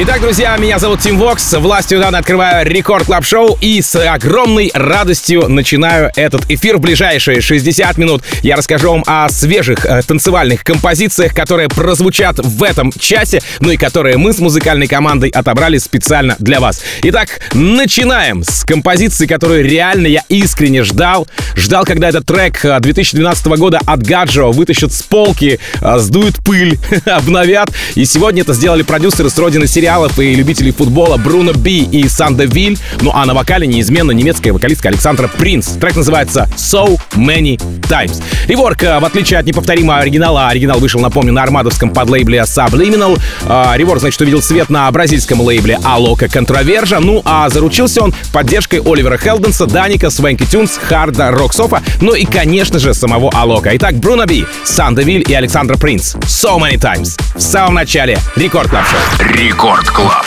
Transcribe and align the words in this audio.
Итак, 0.00 0.20
друзья, 0.20 0.56
меня 0.58 0.78
зовут 0.78 1.00
Тим 1.00 1.18
Вокс. 1.18 1.54
Властью 1.54 1.98
Дана 1.98 2.18
открываю 2.18 2.64
Record 2.64 3.06
Club 3.06 3.24
Show 3.24 3.58
и 3.60 3.82
с 3.82 3.96
огромной 3.96 4.70
радостью 4.72 5.48
начинаю 5.48 6.12
этот 6.14 6.48
эфир. 6.48 6.76
В 6.76 6.80
ближайшие 6.80 7.40
60 7.40 7.98
минут 7.98 8.22
я 8.44 8.54
расскажу 8.54 8.92
вам 8.92 9.02
о 9.08 9.28
свежих 9.28 9.84
э, 9.84 10.02
танцевальных 10.06 10.62
композициях, 10.62 11.34
которые 11.34 11.68
прозвучат 11.68 12.38
в 12.38 12.62
этом 12.62 12.92
часе, 12.92 13.42
ну 13.58 13.72
и 13.72 13.76
которые 13.76 14.18
мы 14.18 14.32
с 14.32 14.38
музыкальной 14.38 14.86
командой 14.86 15.30
отобрали 15.30 15.78
специально 15.78 16.36
для 16.38 16.60
вас. 16.60 16.80
Итак, 17.02 17.40
начинаем 17.52 18.44
с 18.44 18.62
композиции, 18.64 19.26
которую 19.26 19.64
реально 19.64 20.06
я 20.06 20.22
искренне 20.28 20.84
ждал. 20.84 21.26
Ждал, 21.56 21.84
когда 21.84 22.10
этот 22.10 22.24
трек 22.24 22.60
2012 22.62 23.46
э, 23.46 23.56
года 23.56 23.80
от 23.84 24.04
Гаджо 24.04 24.52
вытащат 24.52 24.92
с 24.92 25.02
полки, 25.02 25.58
э, 25.80 25.98
сдуют 25.98 26.36
пыль, 26.44 26.78
обновят. 27.04 27.72
И 27.96 28.04
сегодня 28.04 28.42
это 28.42 28.52
сделали 28.52 28.82
продюсеры 28.82 29.28
с 29.28 29.36
родины 29.36 29.66
сериала 29.66 29.87
сериалов 29.88 30.18
и 30.18 30.34
любителей 30.34 30.70
футбола 30.70 31.16
Бруно 31.16 31.54
Би 31.54 31.82
и 31.82 32.06
Санда 32.08 32.44
Виль. 32.44 32.78
Ну 33.00 33.10
а 33.14 33.24
на 33.24 33.32
вокале 33.32 33.66
неизменно 33.66 34.10
немецкая 34.10 34.52
вокалистка 34.52 34.88
Александра 34.88 35.28
Принц. 35.28 35.66
Трек 35.80 35.96
называется 35.96 36.46
So 36.56 37.00
Many 37.12 37.58
Times. 37.88 38.22
Rework, 38.48 38.82
в 38.82 39.02
отличие 39.02 39.38
от 39.38 39.46
неповторимого 39.46 40.00
оригинала, 40.00 40.48
оригинал 40.48 40.78
вышел, 40.78 41.00
напомню, 41.00 41.32
на 41.32 41.42
армадовском 41.42 41.88
подлейбле 41.88 42.40
Subliminal. 42.40 43.18
Rework, 43.78 44.00
значит, 44.00 44.20
увидел 44.20 44.42
свет 44.42 44.68
на 44.68 44.90
бразильском 44.90 45.40
лейбле 45.40 45.78
Алока 45.82 46.28
Controversia. 46.28 46.98
Ну 47.00 47.22
а 47.24 47.48
заручился 47.48 48.02
он 48.02 48.12
поддержкой 48.30 48.82
Оливера 48.84 49.16
Хелденса, 49.16 49.64
Даника, 49.64 50.10
Swanky 50.10 50.44
Tunes, 50.44 50.78
Hard 50.86 51.30
Rock 51.30 51.53
Sofa, 51.53 51.82
ну 52.02 52.12
и, 52.12 52.26
конечно 52.26 52.78
же, 52.78 52.92
самого 52.92 53.30
Алока. 53.32 53.74
Итак, 53.74 53.94
Bruno 53.94 54.26
Be, 54.26 54.44
Sandeville 54.64 55.24
и 55.26 55.32
Александра 55.32 55.78
Принц. 55.78 56.14
So 56.26 56.58
Many 56.58 56.76
Times. 56.76 57.18
В 57.34 57.40
самом 57.40 57.72
начале 57.72 58.18
Record 58.36 58.68
Club. 58.68 58.84
Рекорд 59.20 59.77
Клаб. 59.84 60.24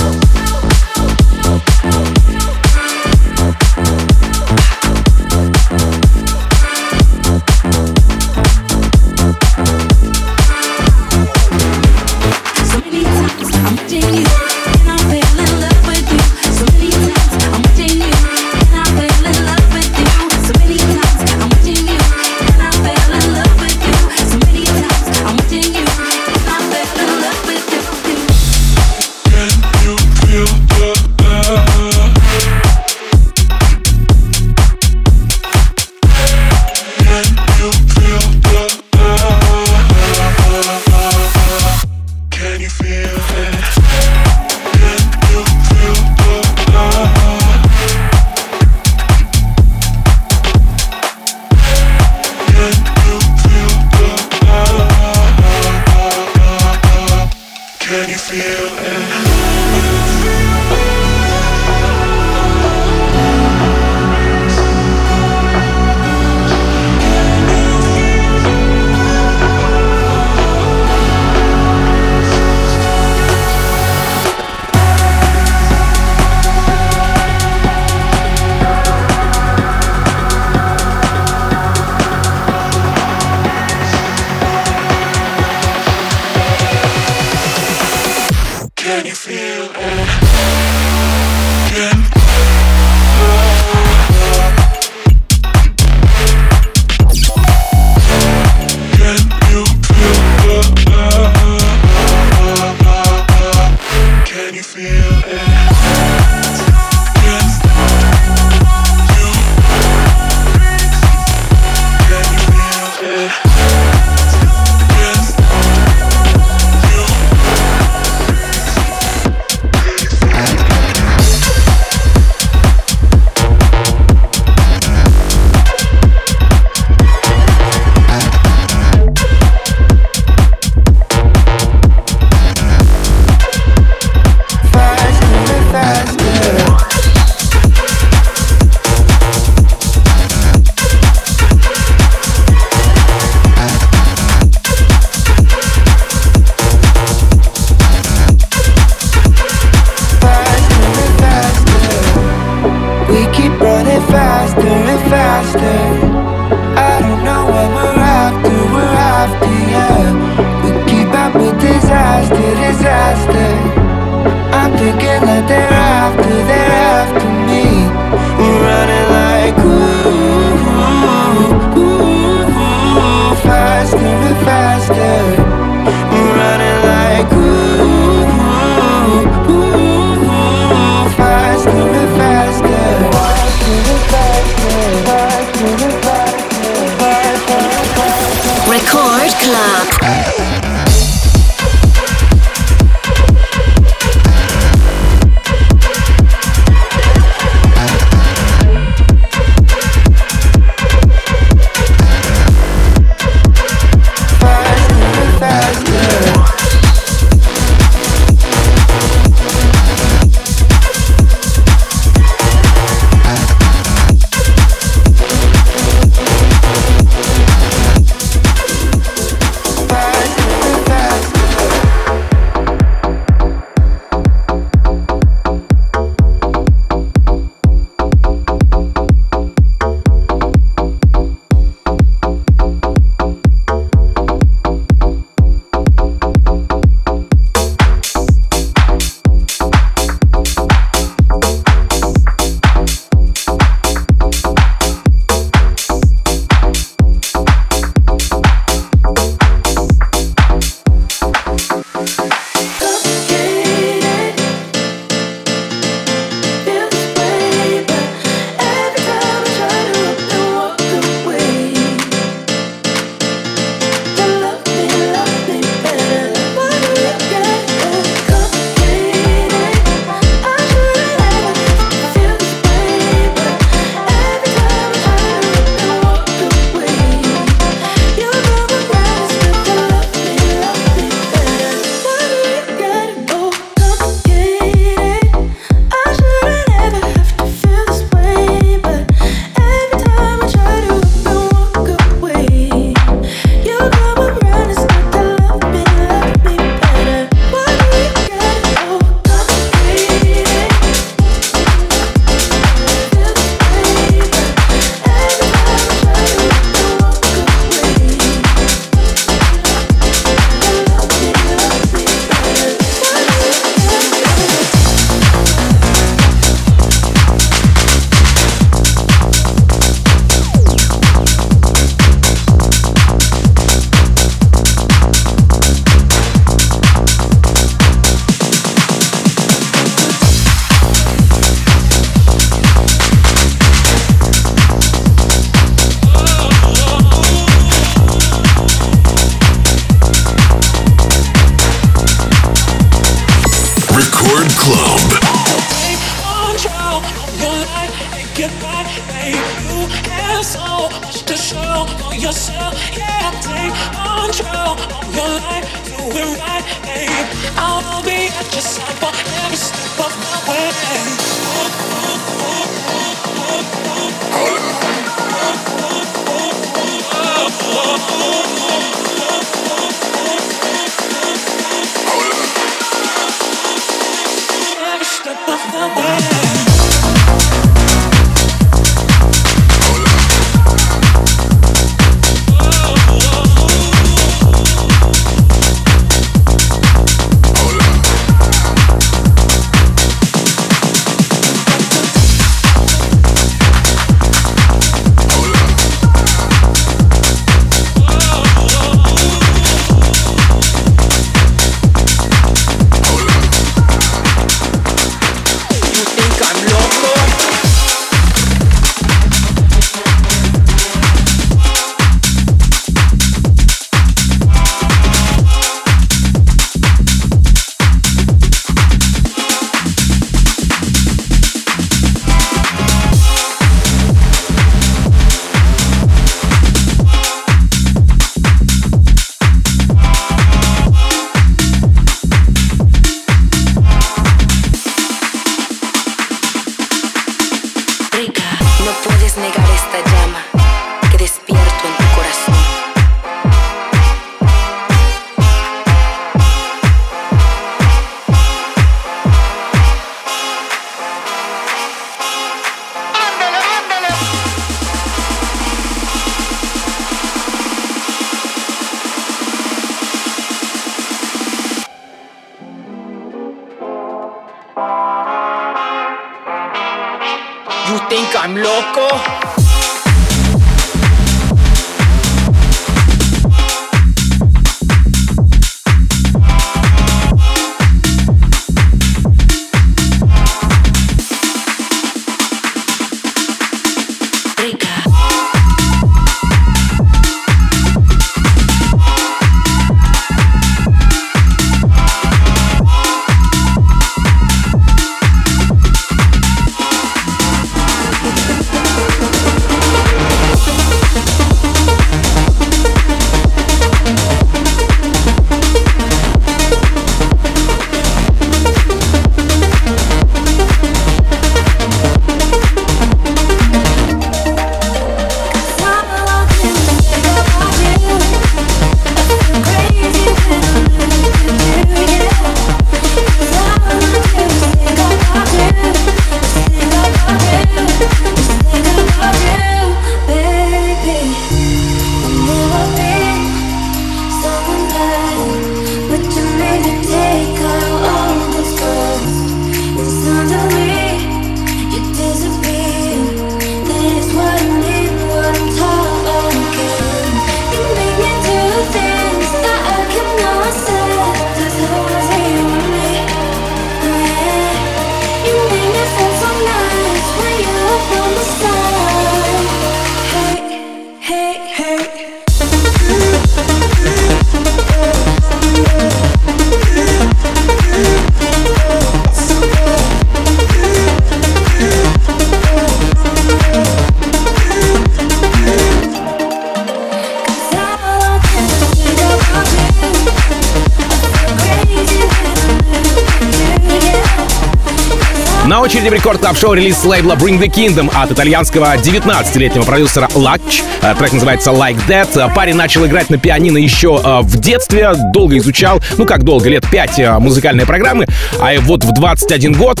Очереди 585.90 586.08
в 586.08 586.12
рекорд 586.12 586.40
клаб 586.40 586.56
шоу 586.56 586.74
релиз 586.74 587.04
лейбла 587.04 587.32
Bring 587.32 587.58
the 587.58 587.66
Kingdom 587.66 588.12
от 588.14 588.30
итальянского 588.30 588.96
19-летнего 588.96 589.82
продюсера 589.82 590.28
Lutch. 590.36 590.84
Э, 591.02 591.16
трек 591.16 591.32
называется 591.32 591.70
Like 591.70 591.98
That. 592.06 592.28
Э, 592.36 592.54
парень 592.54 592.76
начал 592.76 593.04
играть 593.06 593.28
на 593.28 593.38
пианино 593.38 593.76
еще 593.76 594.20
э, 594.24 594.40
в 594.42 594.56
детстве, 594.60 595.12
долго 595.32 595.58
изучал, 595.58 596.00
ну 596.16 596.26
как 596.26 596.44
долго, 596.44 596.68
лет 596.68 596.86
5 596.88 597.40
музыкальные 597.40 597.86
программы, 597.86 598.26
а 598.60 598.78
вот 598.82 599.02
в 599.02 599.12
21 599.12 599.72
год, 599.72 600.00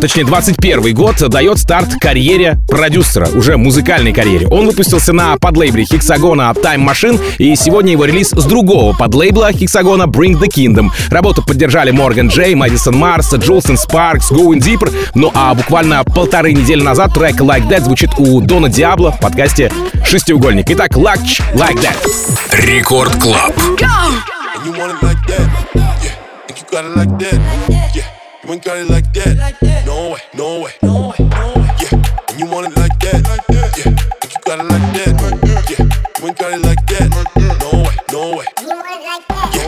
точнее 0.00 0.24
21 0.24 0.94
год, 0.94 1.16
дает 1.28 1.58
старт 1.58 1.94
карьере 2.00 2.58
продюсера, 2.68 3.28
уже 3.28 3.56
музыкальной 3.56 4.12
карьере. 4.12 4.46
Он 4.48 4.66
выпустился 4.66 5.12
на 5.12 5.36
подлейбле 5.36 5.84
Хексагона 5.84 6.52
Time 6.56 6.88
Machine, 6.88 7.20
и 7.38 7.54
сегодня 7.56 7.92
его 7.92 8.04
релиз 8.04 8.30
с 8.30 8.44
другого 8.44 8.96
подлейбла 8.96 9.52
Хексагона 9.52 10.04
Bring 10.04 10.40
the 10.40 10.48
Kingdom. 10.48 10.88
Работу 11.10 11.42
поддержали 11.42 11.90
Морган 11.90 12.28
Джей, 12.28 12.54
Мэдисон 12.54 12.96
Марс, 12.96 13.32
Джулсон 13.34 13.76
Спаркс, 13.76 14.30
Going 14.30 14.60
Deeper, 14.60 14.92
ну 15.14 15.30
а 15.34 15.54
буквально 15.54 16.04
полторы 16.04 16.52
недели 16.52 16.82
назад 16.82 17.14
трек 17.14 17.40
Like 17.40 17.68
That 17.68 17.82
звучит 17.84 18.10
у 18.18 18.40
Дона 18.40 18.68
Диабло 18.68 19.12
в 19.12 19.20
подкасте 19.20 19.72
«Шестиугольник». 20.04 20.70
Итак, 20.70 20.96
Лач 20.96 21.40
Like 21.54 21.80
That. 21.80 21.96
Рекорд 22.66 23.14
Клаб. 23.16 23.56
You 24.62 24.74
ain't 24.74 25.00
got 26.70 26.84
it 26.84 26.96
like 26.96 27.18
that. 27.18 28.19
Wink 28.50 28.64
got 28.64 28.78
it 28.78 28.88
like 28.88 29.12
that. 29.12 29.86
No 29.86 30.10
way, 30.10 30.18
no 30.34 30.60
way, 30.62 30.72
no 30.82 31.10
way, 31.10 31.14
no 31.20 31.52
way. 31.54 31.70
Yeah, 31.78 32.02
and 32.30 32.40
you 32.40 32.46
want 32.46 32.66
it 32.66 32.76
like 32.76 32.98
that. 32.98 33.44
Yeah, 33.48 33.68
Think 34.18 34.34
you 34.34 34.40
got 34.44 34.58
it 34.58 34.64
like 34.64 34.92
that. 34.92 35.22
Like 35.22 35.40
that. 35.40 35.70
Yeah, 35.70 35.86
wink 36.20 36.42
at 36.42 36.54
it 36.54 36.62
like 36.66 36.84
that. 36.88 37.10
No 37.60 37.70
way, 37.84 37.94
no 38.10 38.36
way. 38.36 38.46
You 38.60 38.66
want 38.66 38.90
it 38.90 39.06
like 39.06 39.28
that. 39.28 39.54
Yeah. 39.54 39.59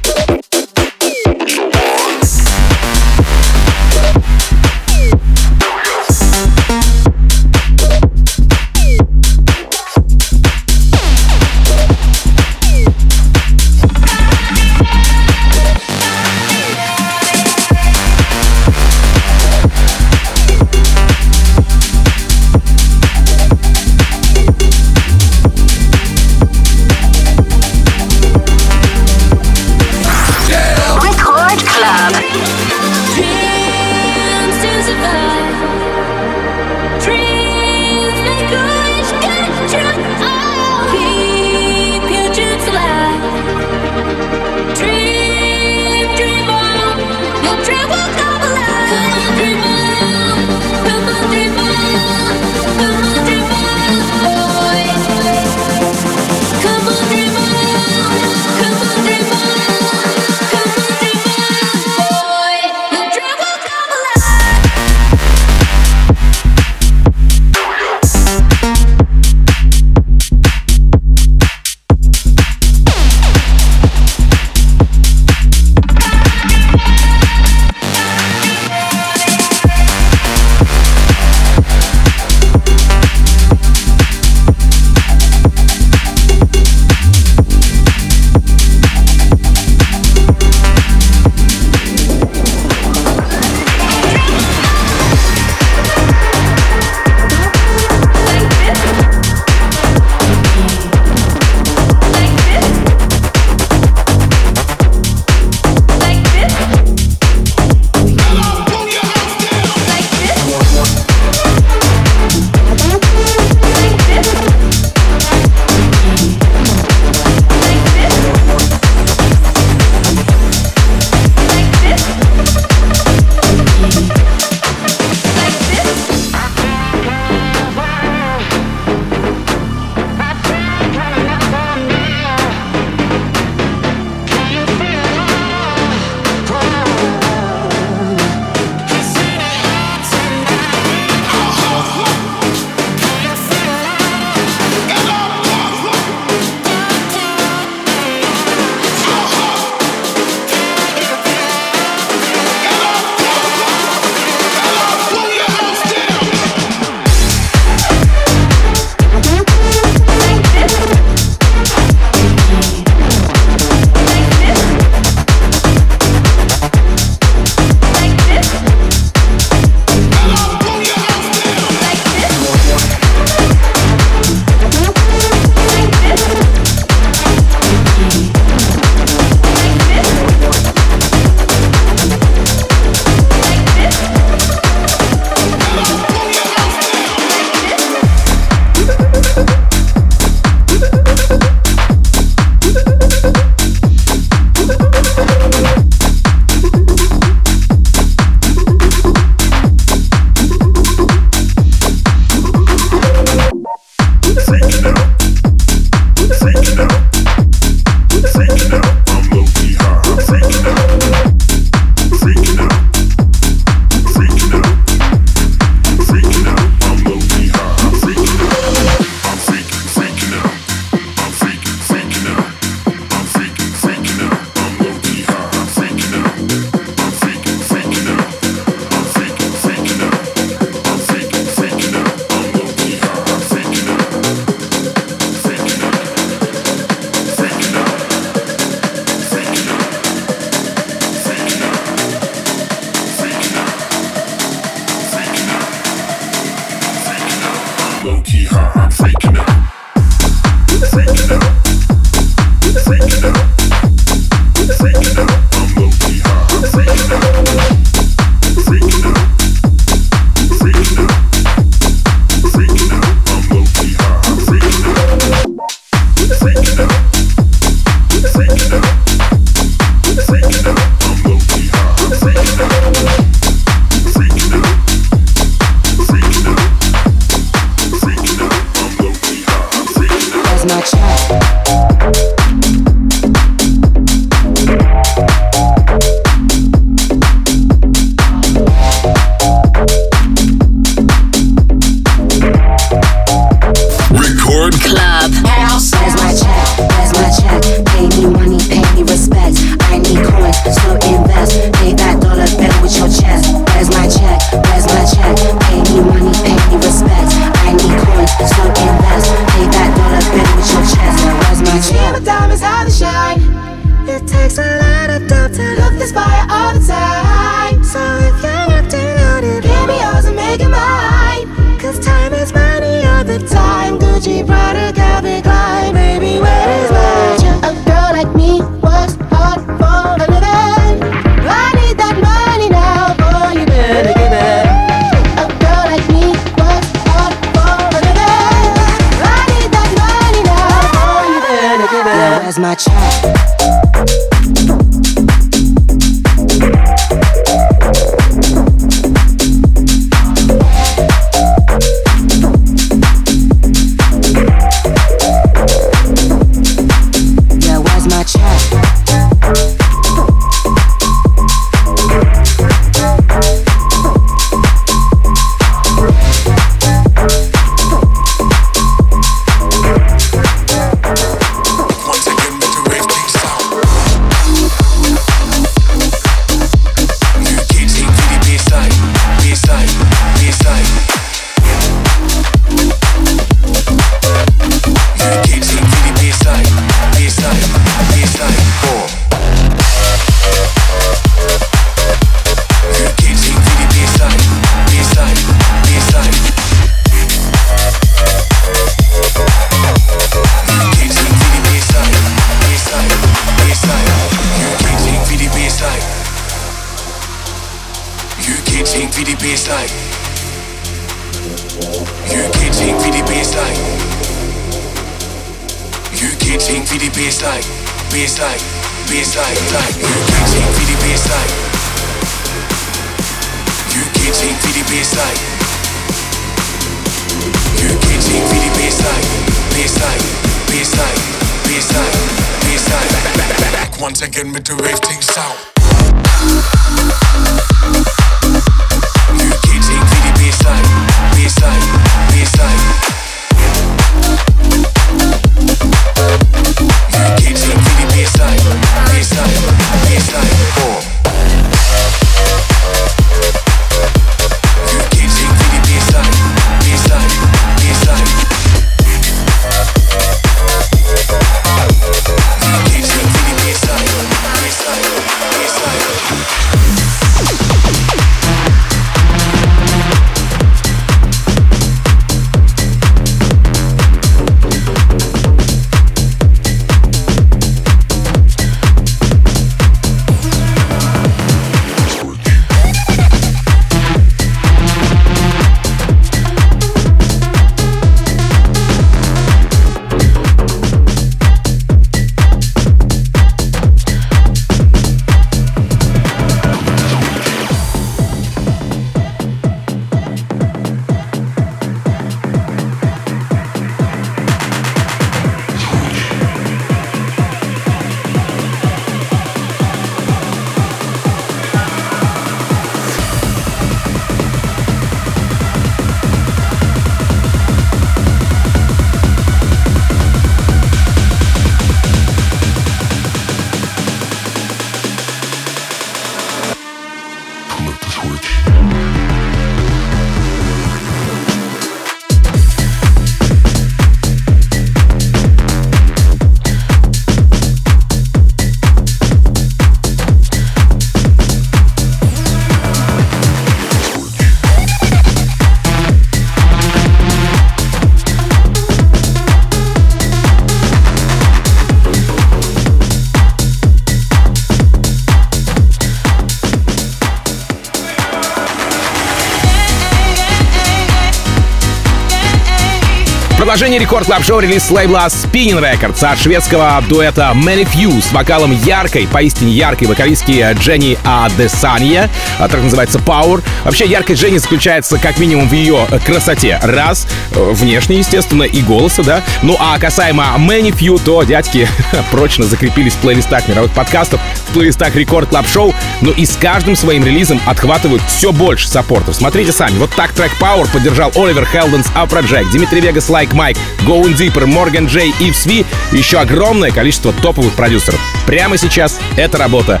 Продолжение 563.76 564.00
Record 564.00 564.24
Club 564.24 564.42
Show 564.42 564.60
релиз 564.60 564.84
с 564.84 564.90
лейбла 564.90 565.26
Spinnin' 565.26 565.82
Records 565.82 566.24
от 566.24 566.38
шведского 566.38 567.04
дуэта 567.10 567.52
ManyFew 567.54 568.22
с 568.22 568.32
вокалом 568.32 568.72
яркой, 568.72 569.28
поистине 569.30 569.70
яркой 569.72 570.08
вокалистки 570.08 570.66
Дженни 570.80 571.18
Адесанья. 571.24 572.30
А 572.58 572.68
трек 572.68 572.84
называется 572.84 573.18
Power. 573.18 573.62
Вообще, 573.84 574.06
яркость 574.06 574.40
Дженни 574.40 574.56
заключается 574.56 575.18
как 575.18 575.36
минимум 575.38 575.68
в 575.68 575.74
ее 575.74 576.06
красоте. 576.24 576.80
Раз, 576.82 577.28
внешне, 577.50 578.16
естественно, 578.16 578.62
и 578.62 578.80
голоса, 578.80 579.22
да. 579.22 579.42
Ну 579.62 579.76
а 579.78 579.98
касаемо 579.98 580.54
ManyFew, 580.56 581.20
то 581.22 581.42
дядьки 581.42 581.86
прочно 582.30 582.64
закрепились 582.64 583.12
в 583.12 583.18
плейлистах 583.18 583.68
мировых 583.68 583.92
подкастов, 583.92 584.40
в 584.70 584.72
плейлистах 584.72 585.14
Record 585.16 585.50
Club 585.50 585.68
Show. 585.68 585.94
Ну 586.22 586.32
и 586.32 586.46
с 586.46 586.56
каждым 586.56 586.96
своим 586.96 587.26
релизом 587.26 587.60
отхватывают 587.66 588.22
все 588.26 588.52
больше 588.52 588.88
саппортов. 588.88 589.36
Смотрите 589.36 589.70
сами. 589.70 589.98
Вот 589.98 590.14
так 590.16 590.32
трек 590.32 590.52
Power 590.58 590.90
поддержал 590.90 591.30
Оливер 591.34 591.66
Хелденс, 591.66 592.06
Afrojack, 592.14 592.70
Dimitri 592.70 593.02
Vegas, 593.02 593.28
Like 593.28 593.52
Mike, 593.66 593.78
Going 594.06 594.36
Deeper, 594.36 594.64
Morgan 594.64 595.06
J, 595.06 595.34
Yves 595.40 595.66
V 595.66 595.75
и 595.75 595.84
еще 596.12 596.38
огромное 596.38 596.90
количество 596.90 597.32
топовых 597.32 597.74
продюсеров. 597.74 598.20
Прямо 598.46 598.76
сейчас 598.76 599.18
эта 599.36 599.58
работа 599.58 600.00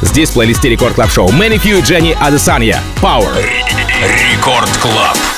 здесь 0.00 0.30
в 0.30 0.34
плейлисте 0.34 0.68
Record 0.68 0.94
Club 0.94 1.10
Show. 1.10 1.28
ManyFew, 1.28 1.82
Дженни 1.82 2.16
Адесанья. 2.18 2.80
Power. 3.02 3.44
Record 4.32 4.70
Club. 4.78 5.35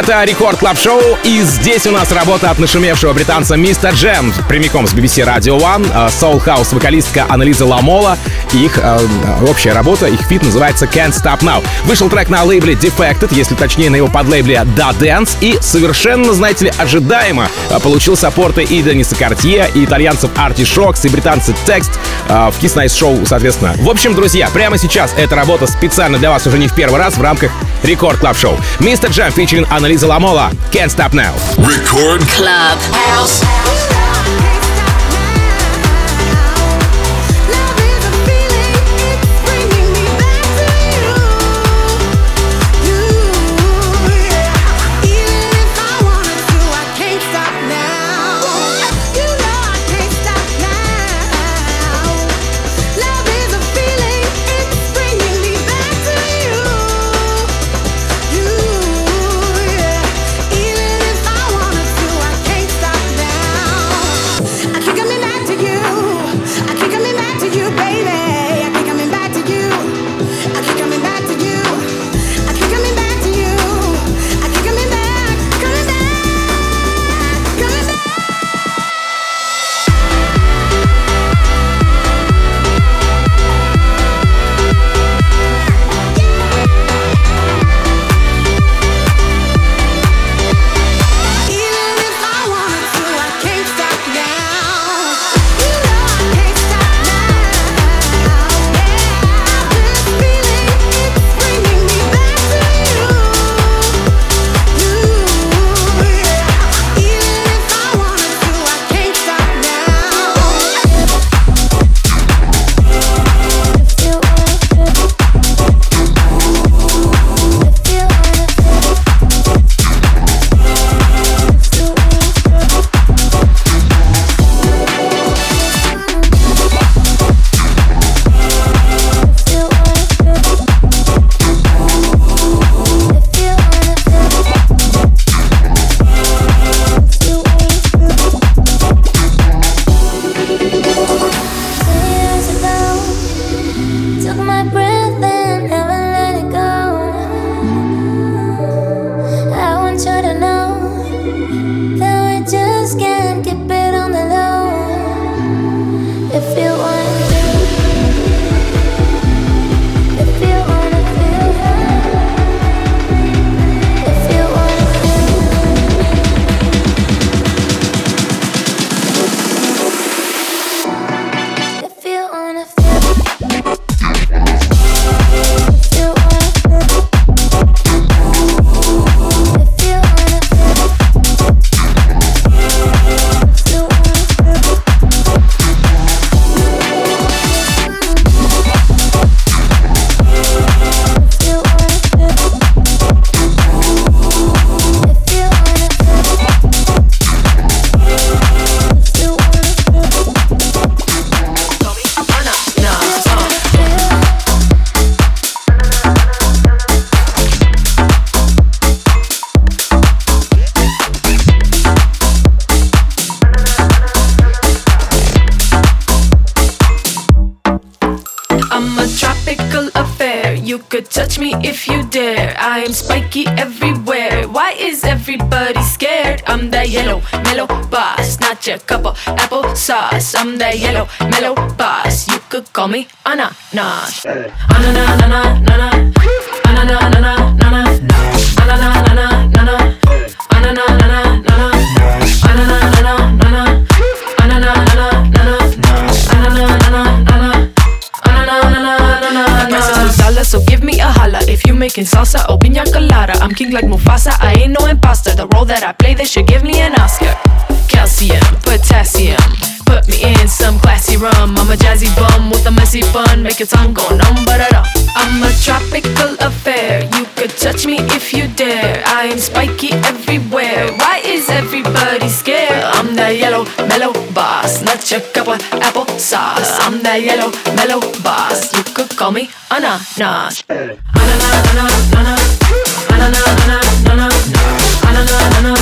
Это 0.00 0.24
Рекорд 0.24 0.58
Клаб 0.60 0.78
Шоу, 0.78 0.98
и 1.24 1.42
здесь 1.42 1.86
у 1.86 1.90
нас 1.90 2.10
работа 2.10 2.50
от 2.50 2.58
нашумевшего 2.58 3.12
британца 3.12 3.56
Мистер 3.56 3.92
Джем, 3.92 4.32
прямиком 4.48 4.86
с 4.86 4.94
BBC 4.94 5.26
Radio 5.26 5.60
One, 5.60 5.86
Soul 6.08 6.42
House 6.42 6.74
вокалистка 6.74 7.26
Анализа 7.28 7.66
Ламола. 7.66 8.16
Их 8.54 8.78
э, 8.78 8.98
общая 9.46 9.74
работа, 9.74 10.06
их 10.06 10.22
фит 10.22 10.42
называется 10.42 10.86
Can't 10.86 11.12
Stop 11.12 11.40
Now. 11.40 11.62
Вышел 11.84 12.08
трек 12.08 12.30
на 12.30 12.44
лейбле 12.44 12.72
Defected, 12.72 13.28
если 13.32 13.54
точнее 13.54 13.90
на 13.90 13.96
его 13.96 14.08
подлейбле 14.08 14.54
Da 14.74 14.98
Dance, 14.98 15.36
и 15.42 15.58
совершенно, 15.60 16.32
знаете 16.32 16.64
ли, 16.64 16.72
ожидаемо 16.78 17.50
получил 17.82 18.16
саппорты 18.16 18.62
и 18.62 18.80
Дениса 18.80 19.16
Картье, 19.16 19.70
и 19.74 19.84
итальянцев 19.84 20.30
Artichokes, 20.34 21.06
и 21.06 21.10
британцы 21.10 21.54
Text 21.66 21.90
э, 22.30 22.50
в 22.50 22.58
Kiss 22.58 22.74
Nice 22.74 22.86
Show, 22.86 23.26
соответственно. 23.26 23.74
В 23.76 23.90
общем, 23.90 24.14
друзья, 24.14 24.48
прямо 24.48 24.78
сейчас 24.78 25.14
эта 25.18 25.36
работа 25.36 25.66
специально 25.66 26.16
для 26.16 26.30
вас 26.30 26.46
уже 26.46 26.56
не 26.56 26.68
в 26.68 26.74
первый 26.74 26.98
раз 26.98 27.18
в 27.18 27.22
рамках 27.22 27.52
Рекорд 27.82 28.18
Клаб 28.18 28.38
Шоу. 28.38 28.56
Мистер 28.78 29.10
Джем 29.10 29.30
фичеринг 29.30 29.68
Анализа 29.70 29.89
Marisa 29.90 30.06
Lamola. 30.06 30.52
Can't 30.70 30.88
stop 30.88 31.12
now. 31.12 31.34
Record 31.58 32.20
Club 32.28 32.78
House. 32.94 33.79
everybody 225.10 225.82
scared? 225.82 226.42
I'm 226.46 226.70
that 226.70 226.88
yellow, 226.88 227.20
mellow 227.44 227.66
boss, 227.90 228.38
not 228.38 228.64
your 228.66 228.78
cup 228.78 229.04
of 229.04 229.18
apple 229.26 229.74
sauce. 229.74 230.34
I'm 230.36 230.56
that 230.58 230.78
yellow, 230.78 231.08
mellow 231.34 231.54
boss. 231.74 232.28
You 232.28 232.38
could 232.48 232.72
call 232.72 232.88
me 232.88 233.08
Anna, 233.26 233.50
Nas. 233.74 234.24
Anna, 234.24 235.26
na. 235.26 235.99
Making 251.80 252.04
salsa 252.04 252.48
or 252.50 252.58
pina 252.58 252.84
colada. 252.84 253.32
I'm 253.40 253.52
king 253.54 253.72
like 253.72 253.86
Mufasa, 253.86 254.36
I 254.38 254.52
ain't 254.60 254.78
no 254.78 254.86
imposter. 254.86 255.34
The 255.34 255.48
role 255.48 255.64
that 255.64 255.82
I 255.82 255.92
play, 255.92 256.14
they 256.14 256.26
should 256.26 256.46
give 256.46 256.62
me 256.62 256.80
an 256.80 256.94
Oscar. 257.00 257.34
Calcium, 257.88 258.44
potassium 258.62 259.79
Put 259.90 260.06
me 260.06 260.22
in 260.22 260.46
some 260.46 260.78
classy 260.78 261.16
rum. 261.16 261.58
I'm 261.58 261.68
a 261.68 261.74
jazzy 261.74 262.06
bum 262.14 262.50
with 262.50 262.64
a 262.64 262.70
messy 262.70 263.02
bun. 263.12 263.42
Make 263.42 263.58
your 263.58 263.66
tongue 263.66 263.92
go 263.92 264.06
numb, 264.10 264.38
but 264.46 264.60
I'm 264.62 265.42
a 265.42 265.50
tropical 265.66 266.38
affair. 266.38 267.10
You 267.16 267.24
could 267.34 267.50
touch 267.58 267.86
me 267.86 267.98
if 268.16 268.32
you 268.32 268.46
dare. 268.54 269.02
I 269.04 269.24
am 269.32 269.38
spiky 269.38 269.90
everywhere. 270.10 270.92
Why 270.94 271.20
is 271.24 271.50
everybody 271.50 272.28
scared? 272.28 272.84
I'm 272.94 273.16
that 273.16 273.34
yellow 273.36 273.64
mellow 273.90 274.12
boss, 274.32 274.80
not 274.82 275.10
your 275.10 275.22
cup 275.34 275.48
of 275.48 275.60
apple 275.82 276.06
sauce. 276.18 276.70
I'm 276.86 277.02
that 277.02 277.20
yellow 277.22 277.50
mellow 277.74 278.00
boss. 278.22 278.72
You 278.72 278.84
could 278.94 279.10
call 279.16 279.32
me. 279.32 279.50
Ananas, 279.72 280.18
ananas, 280.18 280.98
ananas, 281.66 282.10
ananas, 283.10 283.46
ananas, 283.58 284.06
ananas, 284.06 284.38
ananas, 285.02 285.58
ananas. 285.58 285.79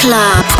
Club. 0.00 0.57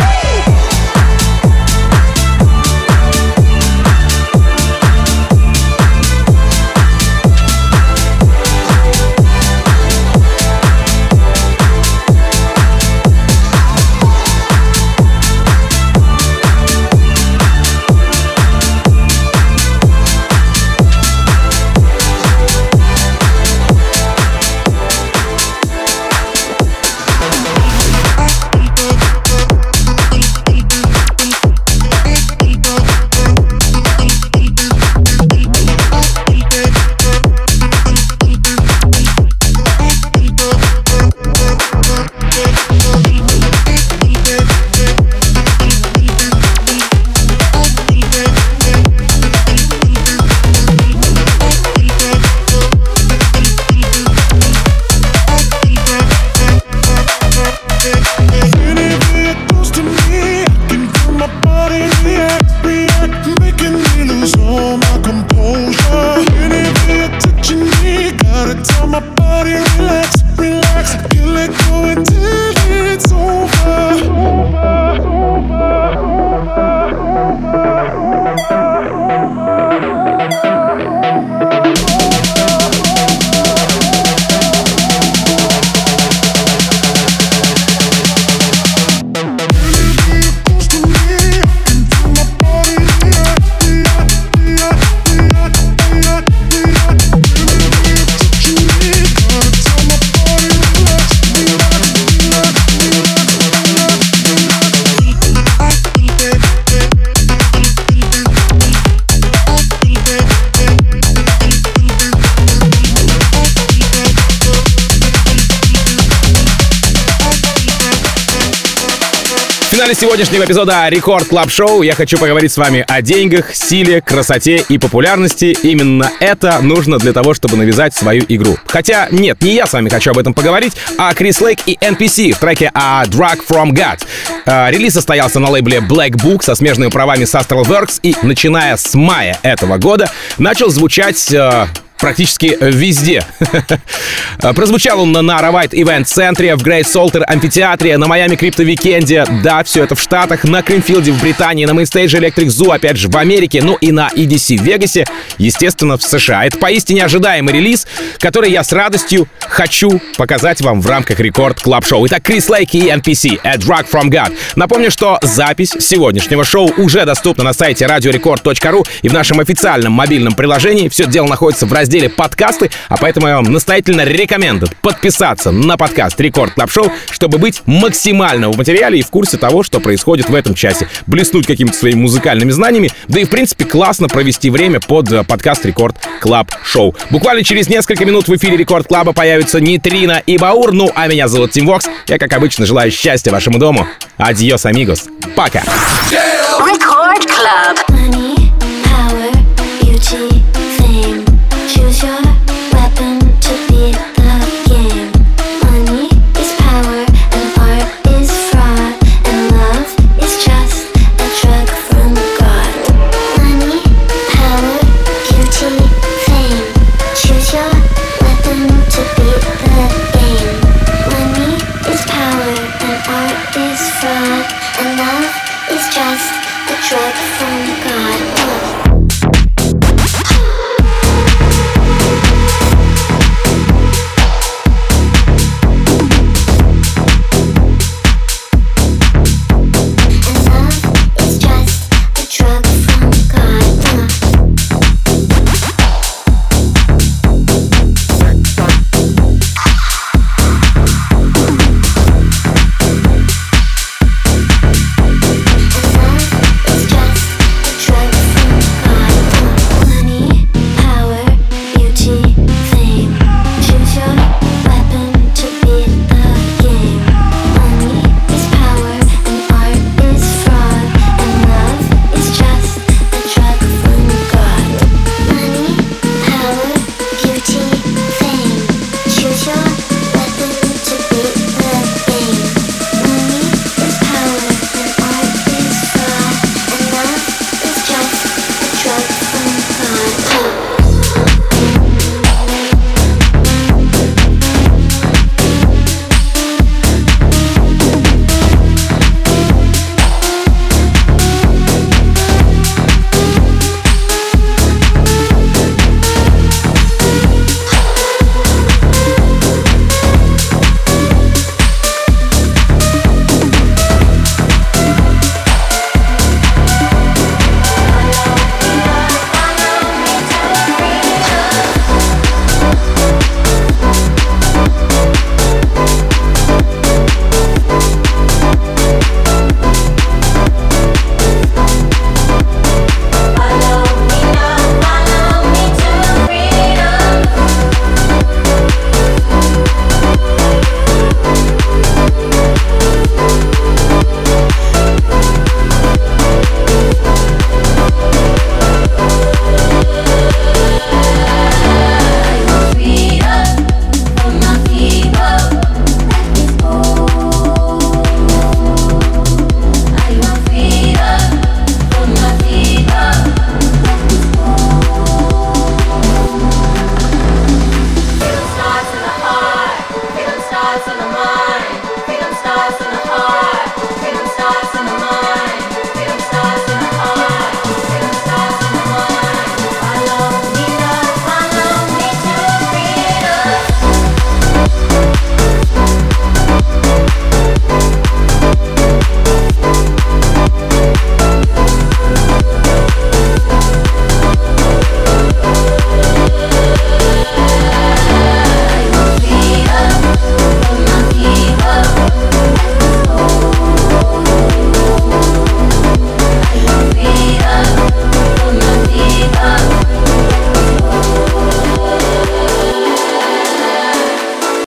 Финале 119.89 119.95
сегодняшнего 119.95 120.45
эпизода 120.45 120.87
Record 120.89 121.29
Club 121.29 121.51
Show 121.51 121.81
я 121.81 121.95
хочу 121.95 122.19
поговорить 122.19 122.53
с 122.53 122.59
вами 122.59 122.85
о 122.87 123.01
деньгах, 123.01 123.55
силе, 123.55 124.03
красоте 124.03 124.63
и 124.69 124.77
популярности. 124.77 125.57
Именно 125.63 126.11
это 126.21 126.59
нужно 126.61 126.99
для 126.99 127.15
того, 127.15 127.33
чтобы 127.33 127.57
навязать 127.57 127.95
свою 127.95 128.23
игру. 128.29 128.59
Хотя 128.67 129.09
нет, 129.11 129.41
не 129.43 129.55
я 129.55 129.67
с 129.67 129.73
вами 129.73 129.89
хочу 129.89 130.11
об 130.11 130.19
этом 130.19 130.35
поговорить, 130.35 130.75
а 130.99 131.15
Крис 131.15 131.41
Лейк 131.41 131.61
и 131.65 131.79
NPC 131.81 132.35
в 132.35 132.39
треке 132.39 132.71
A 132.75 133.05
Drug 133.05 133.41
From 133.49 133.71
God. 133.71 134.01
Э, 134.45 134.71
релиз 134.71 134.93
состоялся 134.93 135.39
на 135.39 135.49
лейбле 135.49 135.79
Black 135.79 136.11
Book 136.11 136.43
со 136.43 136.55
смежными 136.55 136.91
правами 136.91 137.25
с 137.25 137.35
Astralwerks 137.35 138.01
и 138.03 138.15
начиная 138.23 138.77
с 138.77 138.95
мая 138.95 139.39
этого 139.43 139.79
года 139.79 140.11
начал 140.37 140.69
звучать 140.69 141.33
э, 141.33 141.67
практически 141.99 142.57
везде. 142.61 143.25
Прозвучал 144.55 145.03
он 145.03 145.13
на 145.13 145.39
Ravite 145.39 145.71
Event 145.73 146.05
центре, 146.05 146.57
в 146.57 146.63
Great 146.63 146.85
Saltair 146.85 147.23
амфитеатре, 147.23 147.97
на 147.99 148.07
Майами 148.07 148.37
Крипто 148.37 148.63
Викенде, 148.63 149.25
да, 149.43 149.63
все 149.65 149.85
это 149.85 149.95
в 149.95 150.01
Штатах, 150.01 150.45
на 150.45 150.63
Кримфилде 150.63 151.13
в 151.13 151.21
Британии, 151.21 151.67
на 151.67 151.75
Мейнстейдже 151.75 152.19
Zoo, 152.19 152.75
опять 152.75 152.97
же, 152.97 153.09
в 153.09 153.17
Америке, 153.17 153.63
ну 153.63 153.77
и 153.81 153.93
на 153.93 154.09
EDC 154.09 154.59
в 154.59 154.63
Вегасе, 154.63 155.07
естественно, 155.39 155.99
в 155.99 156.03
США. 156.03 156.47
Это 156.47 156.59
поистине 156.59 157.05
ожидаемый 157.05 157.55
релиз, 157.55 157.87
который 158.19 158.51
я 158.51 158.65
с 158.65 158.73
радостью 158.73 159.29
хочу 159.41 160.01
показать 160.17 160.61
вам 160.61 160.81
в 160.81 160.87
рамках 160.87 161.21
Record 161.21 161.61
Club 161.61 161.85
Show. 161.85 162.07
Итак, 162.07 162.23
Крис 162.23 162.49
Лейк 162.49 162.75
и 162.75 162.89
NPC, 162.89 163.41
A 163.45 163.57
Drug 163.57 163.87
From 163.91 164.09
God. 164.09 164.35
Напомню, 164.57 164.91
что 164.91 165.19
запись 165.23 165.75
сегодняшнего 165.79 166.45
шоу 166.45 166.73
уже 166.77 167.05
доступна 167.05 167.45
на 167.45 167.53
сайте 167.53 167.85
radiorecord.ru 167.85 168.87
и 169.03 169.09
в 169.09 169.13
нашем 169.13 169.41
официальном 169.41 169.93
мобильном 169.93 170.35
приложении. 170.35 170.89
Все 170.89 171.07
дело 171.07 171.27
находится 171.27 171.67
в 171.67 171.73
разделе 171.73 171.88
разделе 171.89 172.11
подкасты, 172.11 172.71
а 172.91 172.99
поэтому 172.99 173.29
я 173.29 173.37
вам 173.37 173.51
настоятельно 173.51 174.05
рекомендую 174.05 174.71
подписаться 174.83 175.51
на 175.51 175.79
подкаст 175.79 176.21
Record 176.21 176.53
Club 176.53 176.71
Show, 176.71 176.93
чтобы 177.11 177.39
быть 177.39 177.63
максимально 177.65 178.51
в 178.51 178.59
материале 178.59 178.99
и 178.99 179.03
в 179.03 179.09
курсе 179.09 179.39
того, 179.39 179.63
что 179.63 179.81
происходит 179.81 180.29
в 180.29 180.35
этом 180.35 180.55
часе. 180.55 180.87
Блеснуть 181.07 181.47
какими-то 181.47 181.75
своими 181.75 182.01
музыкальными 182.01 182.51
знаниями, 182.51 182.91
да 183.09 183.21
и 183.21 183.25
в 183.25 183.31
принципе 183.31 183.65
классно 183.65 184.09
провести 184.09 184.51
время 184.51 184.81
под 184.81 185.11
э, 185.11 185.25
подкаст 185.25 185.65
Record 185.65 185.97
Club 186.21 186.53
Show. 186.63 186.95
Буквально 187.09 187.43
через 187.43 187.71
несколько 187.71 188.05
минут 188.05 188.29
в 188.29 188.37
эфире 188.37 188.59
Рекорд 188.59 188.87
Клаба 188.87 189.15
появятся 189.15 189.59
Нитрина 189.59 190.23
и 190.27 190.37
Баур, 190.37 190.73
ну 190.73 190.91
а 190.95 191.07
меня 191.07 191.27
зовут 191.27 191.53
Тим 191.53 191.65
Вокс. 191.65 191.89
Я, 192.07 192.19
как 192.19 192.35
обычно, 192.35 192.67
желаю 192.67 192.91
счастья 192.91 193.31
вашему 193.31 193.59
дому. 193.59 193.87
Адьос, 194.19 194.67
амигос. 194.67 195.05
Пока. 195.35 195.63